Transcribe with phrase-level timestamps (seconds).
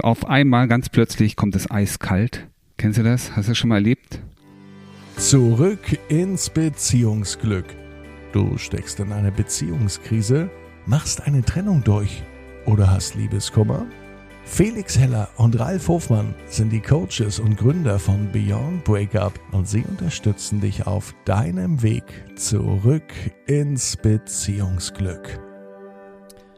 [0.00, 2.48] Auf einmal, ganz plötzlich, kommt es eiskalt.
[2.78, 3.36] Kennst du das?
[3.36, 4.20] Hast du das schon mal erlebt?
[5.16, 7.66] Zurück ins Beziehungsglück.
[8.32, 10.50] Du steckst in eine Beziehungskrise,
[10.86, 12.22] machst eine Trennung durch
[12.64, 13.86] oder hast Liebeskummer?
[14.44, 19.84] Felix Heller und Ralf Hofmann sind die Coaches und Gründer von Beyond Breakup und sie
[19.84, 22.04] unterstützen dich auf deinem Weg
[22.34, 23.12] zurück
[23.46, 25.51] ins Beziehungsglück.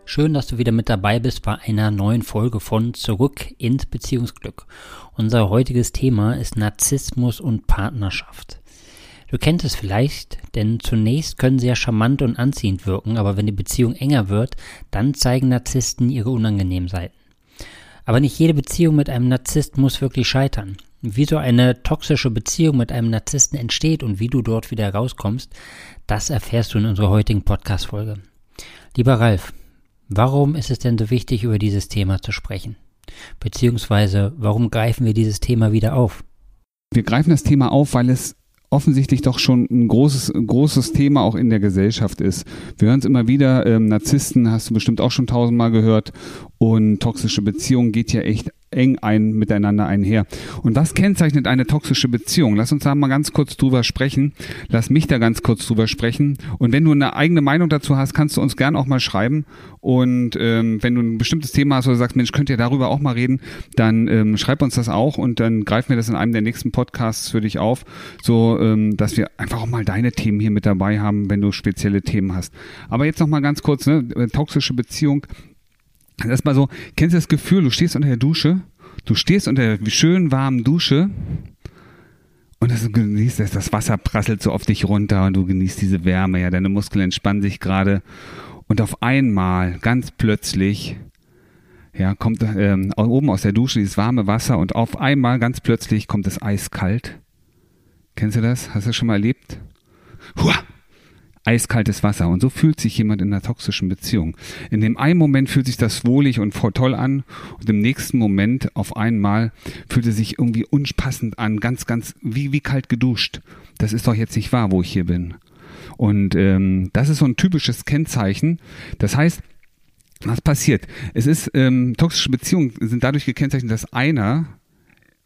[0.06, 4.66] Schön, dass du wieder mit dabei bist bei einer neuen Folge von Zurück ins Beziehungsglück.
[5.16, 8.60] Unser heutiges Thema ist Narzissmus und Partnerschaft.
[9.30, 13.46] Du kennst es vielleicht, denn zunächst können sie ja charmant und anziehend wirken, aber wenn
[13.46, 14.56] die Beziehung enger wird,
[14.90, 17.16] dann zeigen Narzissten ihre unangenehmen Seiten.
[18.04, 20.76] Aber nicht jede Beziehung mit einem Narzisst muss wirklich scheitern.
[21.00, 25.50] Wie so eine toxische Beziehung mit einem Narzissten entsteht und wie du dort wieder rauskommst,
[26.06, 28.18] das erfährst du in unserer heutigen Podcast-Folge.
[28.96, 29.52] Lieber Ralf,
[30.08, 32.76] Warum ist es denn so wichtig, über dieses Thema zu sprechen?
[33.40, 36.24] Beziehungsweise, warum greifen wir dieses Thema wieder auf?
[36.92, 38.36] Wir greifen das Thema auf, weil es
[38.70, 42.44] offensichtlich doch schon ein großes, großes Thema auch in der Gesellschaft ist.
[42.76, 46.12] Wir hören es immer wieder, ähm, Narzissten hast du bestimmt auch schon tausendmal gehört
[46.58, 50.26] und toxische Beziehungen geht ja echt eng ein miteinander einher.
[50.62, 52.56] Und was kennzeichnet eine toxische Beziehung?
[52.56, 54.32] Lass uns da mal ganz kurz drüber sprechen.
[54.68, 56.38] Lass mich da ganz kurz drüber sprechen.
[56.58, 59.46] Und wenn du eine eigene Meinung dazu hast, kannst du uns gern auch mal schreiben.
[59.80, 63.00] Und ähm, wenn du ein bestimmtes Thema hast oder sagst, Mensch, könnt ihr darüber auch
[63.00, 63.40] mal reden,
[63.76, 66.72] dann ähm, schreib uns das auch und dann greifen wir das in einem der nächsten
[66.72, 67.84] Podcasts für dich auf,
[68.22, 71.52] so ähm, dass wir einfach auch mal deine Themen hier mit dabei haben, wenn du
[71.52, 72.54] spezielle Themen hast.
[72.88, 74.08] Aber jetzt noch mal ganz kurz, ne?
[74.32, 75.26] toxische Beziehung
[76.22, 78.60] Erstmal so, kennst du das Gefühl, du stehst unter der Dusche,
[79.04, 81.10] du stehst unter der schön warmen Dusche
[82.60, 86.04] und das, genießt das, das Wasser prasselt so auf dich runter und du genießt diese
[86.04, 88.02] Wärme, ja, deine Muskeln entspannen sich gerade
[88.66, 90.96] und auf einmal, ganz plötzlich,
[91.92, 96.08] ja, kommt ähm, oben aus der Dusche dieses warme Wasser und auf einmal, ganz plötzlich,
[96.08, 97.20] kommt es eiskalt.
[98.16, 98.74] Kennst du das?
[98.74, 99.58] Hast du das schon mal erlebt?
[100.40, 100.63] Hua!
[101.44, 102.28] Eiskaltes Wasser.
[102.28, 104.36] Und so fühlt sich jemand in einer toxischen Beziehung.
[104.70, 107.24] In dem einen Moment fühlt sich das wohlig und voll toll an
[107.58, 109.52] und im nächsten Moment auf einmal
[109.88, 113.40] fühlt es sich irgendwie unpassend an, ganz, ganz wie, wie kalt geduscht.
[113.78, 115.34] Das ist doch jetzt nicht wahr, wo ich hier bin.
[115.96, 118.58] Und ähm, das ist so ein typisches Kennzeichen.
[118.98, 119.42] Das heißt,
[120.24, 120.86] was passiert?
[121.12, 124.46] Es ist, ähm, toxische Beziehungen sind dadurch gekennzeichnet, dass einer,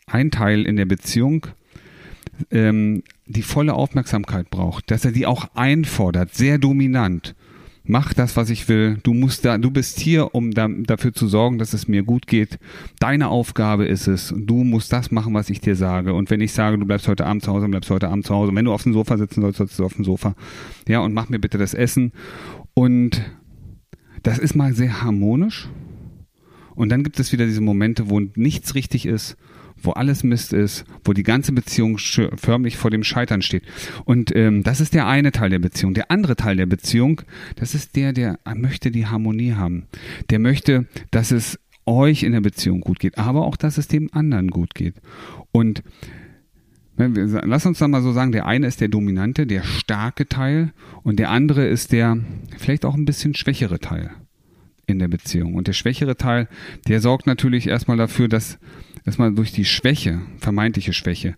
[0.07, 1.47] ein Teil in der Beziehung
[2.51, 7.35] ähm, die volle Aufmerksamkeit braucht, dass er die auch einfordert, sehr dominant.
[7.85, 8.99] Mach das, was ich will.
[9.03, 12.27] Du musst da, du bist hier, um da, dafür zu sorgen, dass es mir gut
[12.27, 12.59] geht.
[13.01, 14.35] Deine Aufgabe ist es.
[14.37, 16.13] Du musst das machen, was ich dir sage.
[16.13, 18.51] Und wenn ich sage, du bleibst heute Abend zu Hause, bleibst heute Abend zu Hause.
[18.51, 20.35] Und wenn du auf dem Sofa sitzen sollst, sollst du auf dem Sofa.
[20.87, 22.13] Ja, und mach mir bitte das Essen.
[22.75, 23.23] Und
[24.23, 25.71] das ist mal sehr harmonisch.
[26.75, 29.39] Und dann gibt es wieder diese Momente, wo nichts richtig ist
[29.83, 33.63] wo alles Mist ist, wo die ganze Beziehung förmlich vor dem Scheitern steht.
[34.05, 35.95] Und ähm, das ist der eine Teil der Beziehung.
[35.95, 37.23] Der andere Teil der Beziehung,
[37.57, 39.87] das ist der, der möchte die Harmonie haben.
[40.31, 44.11] Der möchte, dass es euch in der Beziehung gut geht, aber auch, dass es dem
[44.13, 44.95] anderen gut geht.
[45.53, 45.83] Und
[47.01, 50.73] Lass uns dann mal so sagen, der eine ist der dominante, der starke Teil
[51.05, 52.19] und der andere ist der
[52.57, 54.11] vielleicht auch ein bisschen schwächere Teil
[54.89, 55.55] in der Beziehung.
[55.55, 56.49] Und der schwächere Teil,
[56.89, 58.59] der sorgt natürlich erstmal dafür, dass
[59.05, 61.37] erstmal durch die Schwäche, vermeintliche Schwäche,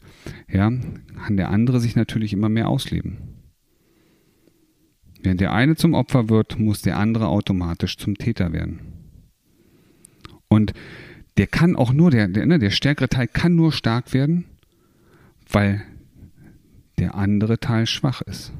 [0.48, 3.18] ja, kann der andere sich natürlich immer mehr ausleben.
[5.22, 8.80] Während der eine zum Opfer wird, muss der andere automatisch zum Täter werden.
[10.48, 10.72] Und
[11.36, 14.46] der kann auch nur, der, der, ne, der stärkere Teil kann nur stark werden,
[15.48, 15.82] weil
[16.98, 18.52] der andere Teil schwach ist.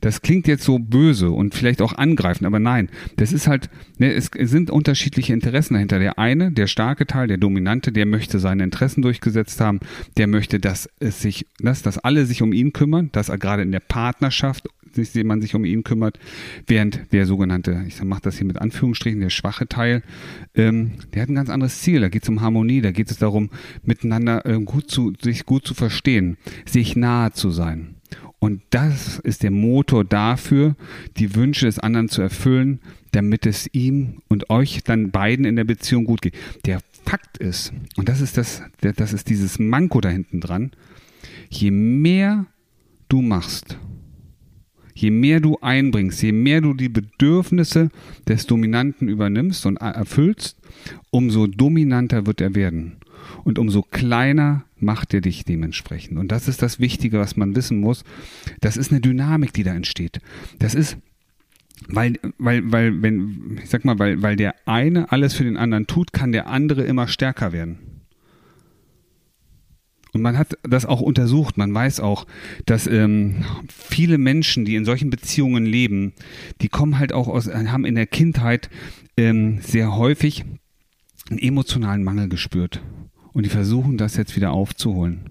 [0.00, 4.12] Das klingt jetzt so böse und vielleicht auch angreifend, aber nein, das ist halt, ne,
[4.12, 5.98] es sind unterschiedliche Interessen dahinter.
[5.98, 9.80] Der eine, der starke Teil, der dominante, der möchte seine Interessen durchgesetzt haben,
[10.16, 13.62] der möchte, dass es sich, dass, dass alle sich um ihn kümmern, dass er gerade
[13.62, 16.18] in der Partnerschaft sich, man sich um ihn kümmert,
[16.66, 20.02] während der sogenannte, ich mache das hier mit Anführungsstrichen, der schwache Teil,
[20.54, 22.00] ähm, der hat ein ganz anderes Ziel.
[22.00, 23.50] Da geht es um Harmonie, da geht es darum,
[23.82, 26.36] miteinander äh, gut zu, sich gut zu verstehen,
[26.66, 27.91] sich nahe zu sein.
[28.38, 30.76] Und das ist der Motor dafür,
[31.16, 32.80] die Wünsche des anderen zu erfüllen,
[33.12, 36.34] damit es ihm und euch dann beiden in der Beziehung gut geht.
[36.64, 40.72] Der Fakt ist, und das ist das, das ist dieses Manko da hinten dran,
[41.50, 42.46] je mehr
[43.08, 43.78] du machst,
[44.94, 47.90] je mehr du einbringst, je mehr du die Bedürfnisse
[48.28, 50.56] des Dominanten übernimmst und erfüllst,
[51.10, 52.96] umso dominanter wird er werden.
[53.44, 56.18] Und umso kleiner macht er dich dementsprechend.
[56.18, 58.04] Und das ist das Wichtige, was man wissen muss.
[58.60, 60.20] Das ist eine Dynamik, die da entsteht.
[60.58, 60.98] Das ist
[61.88, 65.88] weil, weil, weil, wenn, ich sag mal, weil, weil der eine alles für den anderen
[65.88, 67.78] tut, kann der andere immer stärker werden.
[70.12, 71.56] Und man hat das auch untersucht.
[71.56, 72.26] Man weiß auch,
[72.66, 76.12] dass ähm, viele Menschen, die in solchen Beziehungen leben,
[76.60, 78.68] die kommen halt auch aus, haben in der Kindheit
[79.16, 80.44] ähm, sehr häufig
[81.30, 82.82] einen emotionalen Mangel gespürt.
[83.32, 85.30] Und die versuchen das jetzt wieder aufzuholen.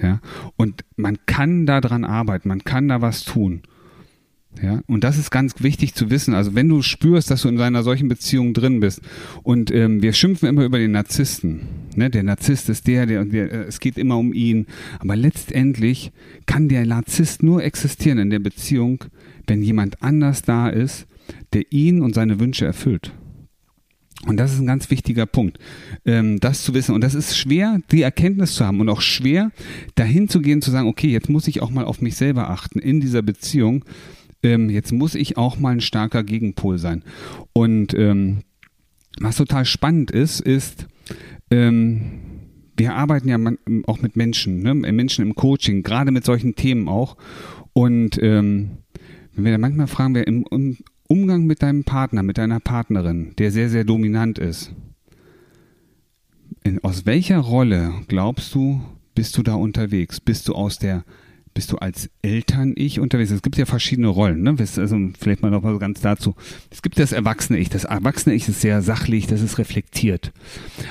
[0.00, 0.20] Ja,
[0.56, 3.62] und man kann da dran arbeiten, man kann da was tun.
[4.60, 6.34] Ja, und das ist ganz wichtig zu wissen.
[6.34, 9.00] Also wenn du spürst, dass du in einer solchen Beziehung drin bist
[9.42, 11.60] und ähm, wir schimpfen immer über den Narzissten.
[11.94, 12.10] Ne?
[12.10, 14.66] Der Narzisst ist der, der, der, äh, es geht immer um ihn.
[14.98, 16.10] Aber letztendlich
[16.46, 19.04] kann der Narzisst nur existieren in der Beziehung,
[19.46, 21.06] wenn jemand anders da ist,
[21.52, 23.12] der ihn und seine Wünsche erfüllt.
[24.26, 25.58] Und das ist ein ganz wichtiger Punkt,
[26.04, 26.94] ähm, das zu wissen.
[26.94, 29.50] Und das ist schwer, die Erkenntnis zu haben und auch schwer,
[29.94, 32.80] dahin zu gehen, zu sagen, okay, jetzt muss ich auch mal auf mich selber achten
[32.80, 33.84] in dieser Beziehung
[34.42, 37.04] ähm, jetzt muss ich auch mal ein starker Gegenpol sein.
[37.52, 38.38] Und ähm,
[39.18, 40.86] was total spannend ist, ist,
[41.50, 43.38] wir arbeiten ja
[43.86, 44.72] auch mit Menschen, ne?
[44.72, 47.16] Menschen im Coaching, gerade mit solchen Themen auch.
[47.72, 48.78] Und wenn
[49.34, 50.78] wir da manchmal fragen, im, im
[51.10, 54.72] Umgang mit deinem Partner, mit deiner Partnerin, der sehr, sehr dominant ist,
[56.62, 58.80] in, aus welcher Rolle glaubst du,
[59.16, 60.20] bist du da unterwegs?
[60.20, 61.04] Bist du aus der
[61.54, 63.30] bist du als Eltern-Ich unterwegs?
[63.30, 64.54] Es gibt ja verschiedene Rollen, ne?
[64.58, 66.34] Also vielleicht mal noch mal ganz dazu.
[66.70, 67.68] Es gibt das Erwachsene-Ich.
[67.68, 70.32] Das Erwachsene-Ich ist sehr sachlich, das ist reflektiert.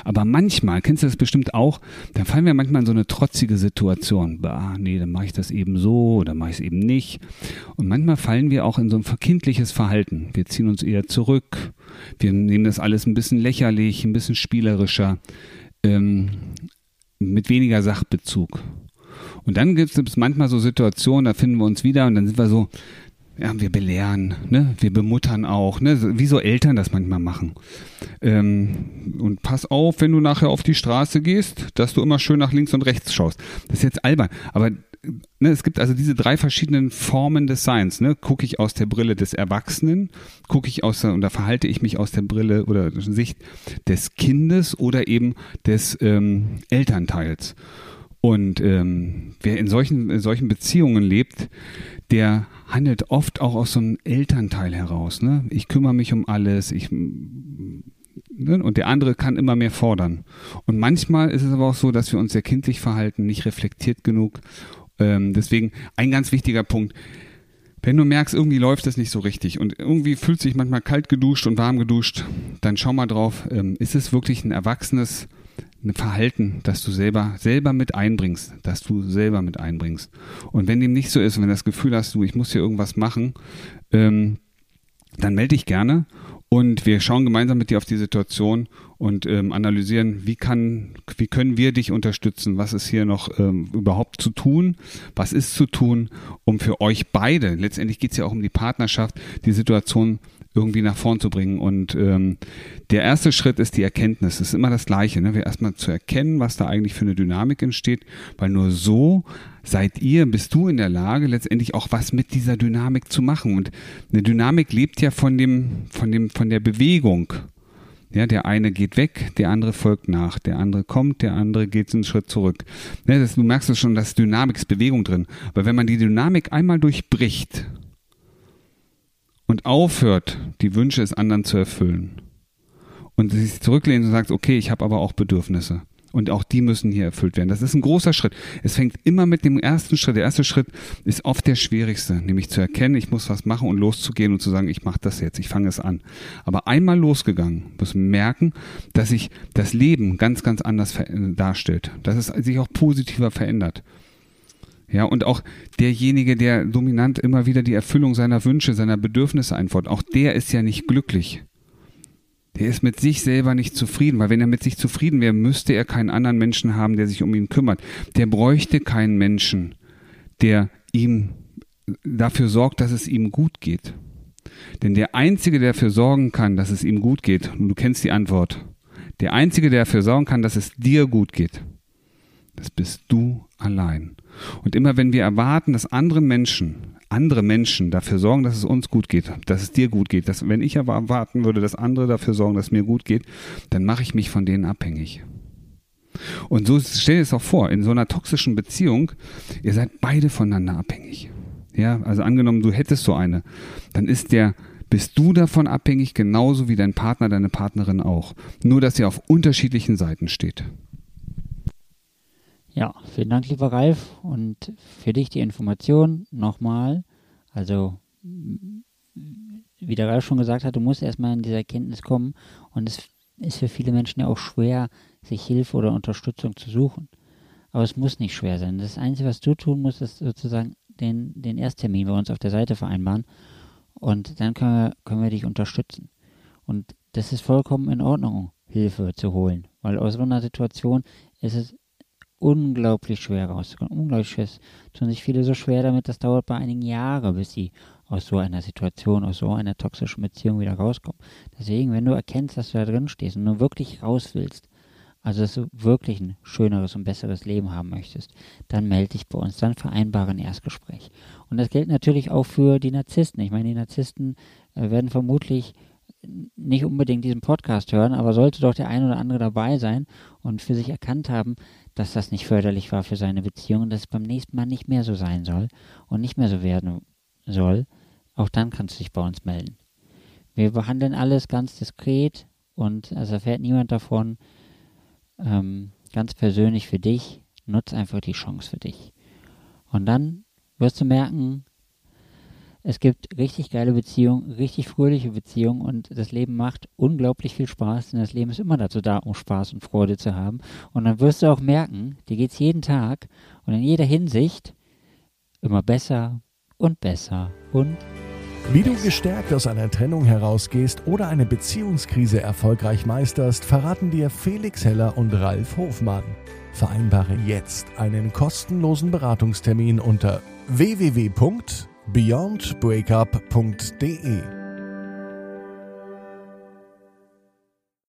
[0.04, 1.80] Aber manchmal, kennst du das bestimmt auch,
[2.14, 4.40] da fallen wir manchmal in so eine trotzige Situation.
[4.40, 7.20] Bah, nee, dann mache ich das eben so oder mache ich es eben nicht.
[7.76, 10.30] Und manchmal fallen wir auch in so ein verkindliches Verhalten.
[10.34, 11.72] Wir ziehen uns eher zurück.
[12.18, 15.18] Wir nehmen das alles ein bisschen lächerlich, ein bisschen spielerischer,
[15.82, 16.30] ähm,
[17.18, 18.60] mit weniger Sachbezug.
[19.44, 22.38] Und dann gibt es manchmal so Situationen, da finden wir uns wieder und dann sind
[22.38, 22.68] wir so,
[23.38, 24.74] ja, wir belehren, ne?
[24.80, 26.18] wir bemuttern auch, ne?
[26.18, 27.54] wie so Eltern das manchmal machen.
[28.20, 32.38] Ähm, und pass auf, wenn du nachher auf die Straße gehst, dass du immer schön
[32.38, 33.40] nach links und rechts schaust.
[33.68, 34.70] Das ist jetzt albern, aber
[35.38, 38.00] ne, es gibt also diese drei verschiedenen Formen des Seins.
[38.00, 38.14] Ne?
[38.14, 40.10] Gucke ich aus der Brille des Erwachsenen,
[40.48, 43.38] gucke ich aus der, und da verhalte ich mich aus der Brille oder Sicht
[43.88, 45.34] des Kindes oder eben
[45.66, 47.54] des ähm, Elternteils.
[48.20, 51.48] Und ähm, wer in solchen, in solchen Beziehungen lebt,
[52.10, 55.22] der handelt oft auch aus so einem Elternteil heraus.
[55.22, 55.44] Ne?
[55.50, 58.62] Ich kümmere mich um alles, ich ne?
[58.62, 60.24] und der andere kann immer mehr fordern.
[60.66, 64.04] Und manchmal ist es aber auch so, dass wir uns sehr kindlich verhalten, nicht reflektiert
[64.04, 64.40] genug.
[64.98, 66.94] Ähm, deswegen ein ganz wichtiger Punkt.
[67.82, 71.08] Wenn du merkst, irgendwie läuft es nicht so richtig und irgendwie fühlt sich manchmal kalt
[71.08, 72.26] geduscht und warm geduscht,
[72.60, 75.28] dann schau mal drauf, ähm, ist es wirklich ein erwachsenes
[75.82, 80.10] ein Verhalten, das du selber, selber mit einbringst, dass du selber mit einbringst.
[80.52, 82.60] Und wenn dem nicht so ist, wenn du das Gefühl hast, du, ich muss hier
[82.60, 83.34] irgendwas machen,
[83.92, 84.38] ähm,
[85.18, 86.06] dann melde dich gerne
[86.48, 88.68] und wir schauen gemeinsam mit dir auf die Situation
[88.98, 93.68] und ähm, analysieren, wie kann, wie können wir dich unterstützen, was ist hier noch ähm,
[93.72, 94.76] überhaupt zu tun,
[95.14, 96.10] was ist zu tun,
[96.44, 100.18] um für euch beide, letztendlich geht es ja auch um die Partnerschaft, die Situation
[100.54, 101.58] irgendwie nach vorn zu bringen.
[101.58, 102.36] Und ähm,
[102.90, 104.34] der erste Schritt ist die Erkenntnis.
[104.34, 105.20] Es ist immer das Gleiche.
[105.20, 105.34] Ne?
[105.34, 108.04] Wir erstmal zu erkennen, was da eigentlich für eine Dynamik entsteht,
[108.36, 109.24] weil nur so
[109.62, 113.56] seid ihr, bist du in der Lage, letztendlich auch was mit dieser Dynamik zu machen.
[113.56, 113.70] Und
[114.12, 117.32] eine Dynamik lebt ja von dem, von dem, von der Bewegung.
[118.12, 121.94] Ja, der eine geht weg, der andere folgt nach, der andere kommt, der andere geht
[121.94, 122.64] einen Schritt zurück.
[123.06, 125.28] Ja, das, du merkst es schon, dass Dynamik ist Bewegung drin.
[125.50, 127.66] Aber wenn man die Dynamik einmal durchbricht
[129.50, 132.22] und aufhört, die Wünsche des anderen zu erfüllen
[133.16, 136.92] und sich zurücklehnt und sagt, okay, ich habe aber auch Bedürfnisse und auch die müssen
[136.92, 137.48] hier erfüllt werden.
[137.48, 138.32] Das ist ein großer Schritt.
[138.62, 140.14] Es fängt immer mit dem ersten Schritt.
[140.14, 140.68] Der erste Schritt
[141.04, 144.50] ist oft der schwierigste, nämlich zu erkennen, ich muss was machen und loszugehen und zu
[144.50, 146.00] sagen, ich mache das jetzt, ich fange es an.
[146.44, 148.52] Aber einmal losgegangen, muss merken,
[148.92, 150.94] dass sich das Leben ganz, ganz anders
[151.34, 153.82] darstellt, dass es sich auch positiver verändert.
[154.92, 155.42] Ja, und auch
[155.78, 160.52] derjenige, der dominant immer wieder die Erfüllung seiner Wünsche, seiner Bedürfnisse einfordert, auch der ist
[160.52, 161.44] ja nicht glücklich.
[162.58, 165.72] Der ist mit sich selber nicht zufrieden, weil wenn er mit sich zufrieden wäre, müsste
[165.72, 167.80] er keinen anderen Menschen haben, der sich um ihn kümmert.
[168.16, 169.76] Der bräuchte keinen Menschen,
[170.40, 171.30] der ihm
[172.04, 173.94] dafür sorgt, dass es ihm gut geht.
[174.82, 178.02] Denn der Einzige, der dafür sorgen kann, dass es ihm gut geht, und du kennst
[178.02, 178.64] die Antwort,
[179.20, 181.62] der Einzige, der dafür sorgen kann, dass es dir gut geht,
[182.60, 184.16] das bist du allein.
[184.62, 188.90] Und immer wenn wir erwarten, dass andere Menschen, andere Menschen dafür sorgen, dass es uns
[188.90, 192.34] gut geht, dass es dir gut geht, dass wenn ich erwarten würde, dass andere dafür
[192.34, 193.22] sorgen, dass es mir gut geht,
[193.70, 195.24] dann mache ich mich von denen abhängig.
[196.50, 199.12] Und so stell dir es auch vor, in so einer toxischen Beziehung,
[199.62, 201.30] ihr seid beide voneinander abhängig.
[201.74, 203.42] Ja, also angenommen, du hättest so eine,
[203.94, 204.54] dann ist der
[204.90, 208.34] bist du davon abhängig, genauso wie dein Partner, deine Partnerin auch.
[208.64, 210.64] Nur, dass ihr auf unterschiedlichen Seiten steht.
[212.72, 214.18] Ja, vielen Dank, lieber Ralf.
[214.22, 217.04] Und für dich die Information nochmal.
[217.52, 222.34] Also, wie der Ralf schon gesagt hat, du musst erstmal in diese Erkenntnis kommen.
[222.70, 223.08] Und es
[223.38, 224.88] ist für viele Menschen ja auch schwer,
[225.22, 227.08] sich Hilfe oder Unterstützung zu suchen.
[227.72, 228.78] Aber es muss nicht schwer sein.
[228.78, 232.50] Das Einzige, was du tun musst, ist sozusagen den, den Ersttermin bei uns auf der
[232.50, 233.24] Seite vereinbaren.
[233.94, 236.10] Und dann können wir, können wir dich unterstützen.
[236.66, 239.66] Und das ist vollkommen in Ordnung, Hilfe zu holen.
[239.82, 241.02] Weil aus so einer Situation
[241.40, 241.74] ist es
[242.40, 243.96] unglaublich schwer rauszukommen.
[243.96, 244.44] Unglaublich schwer.
[244.44, 244.58] Es
[244.92, 247.70] tun sich viele so schwer damit, das dauert bei einigen Jahren, bis sie
[248.08, 251.18] aus so einer Situation, aus so einer toxischen Beziehung wieder rauskommen.
[251.58, 254.68] Deswegen, wenn du erkennst, dass du da drin stehst und du wirklich raus willst,
[255.22, 258.32] also dass du wirklich ein schöneres und besseres Leben haben möchtest,
[258.68, 261.10] dann melde dich bei uns, dann vereinbare ein Erstgespräch.
[261.50, 263.42] Und das gilt natürlich auch für die Narzissten.
[263.42, 264.36] Ich meine, die Narzissten
[264.74, 265.74] äh, werden vermutlich
[266.56, 270.06] nicht unbedingt diesen Podcast hören, aber sollte doch der ein oder andere dabei sein
[270.42, 271.56] und für sich erkannt haben,
[271.94, 274.88] dass das nicht förderlich war für seine Beziehung und dass es beim nächsten Mal nicht
[274.88, 275.68] mehr so sein soll
[276.08, 277.00] und nicht mehr so werden
[277.46, 277.86] soll,
[278.34, 279.76] auch dann kannst du dich bei uns melden.
[280.54, 284.36] Wir behandeln alles ganz diskret und es erfährt niemand davon.
[285.38, 289.12] Ähm, ganz persönlich für dich, nutz einfach die Chance für dich.
[289.90, 290.44] Und dann
[290.78, 291.64] wirst du merken,
[292.82, 298.10] es gibt richtig geile Beziehungen, richtig fröhliche Beziehungen und das Leben macht unglaublich viel Spaß,
[298.10, 300.60] denn das Leben ist immer dazu da, um Spaß und Freude zu haben.
[300.92, 303.28] Und dann wirst du auch merken, dir geht es jeden Tag
[303.66, 304.74] und in jeder Hinsicht
[305.60, 306.40] immer besser
[306.78, 307.96] und besser und
[308.72, 314.84] wie du gestärkt aus einer Trennung herausgehst oder eine Beziehungskrise erfolgreich meisterst, verraten dir Felix
[314.84, 316.22] Heller und Ralf Hofmann.
[316.72, 320.40] Vereinbare jetzt einen kostenlosen Beratungstermin unter
[322.12, 324.59] beyondbreakup.de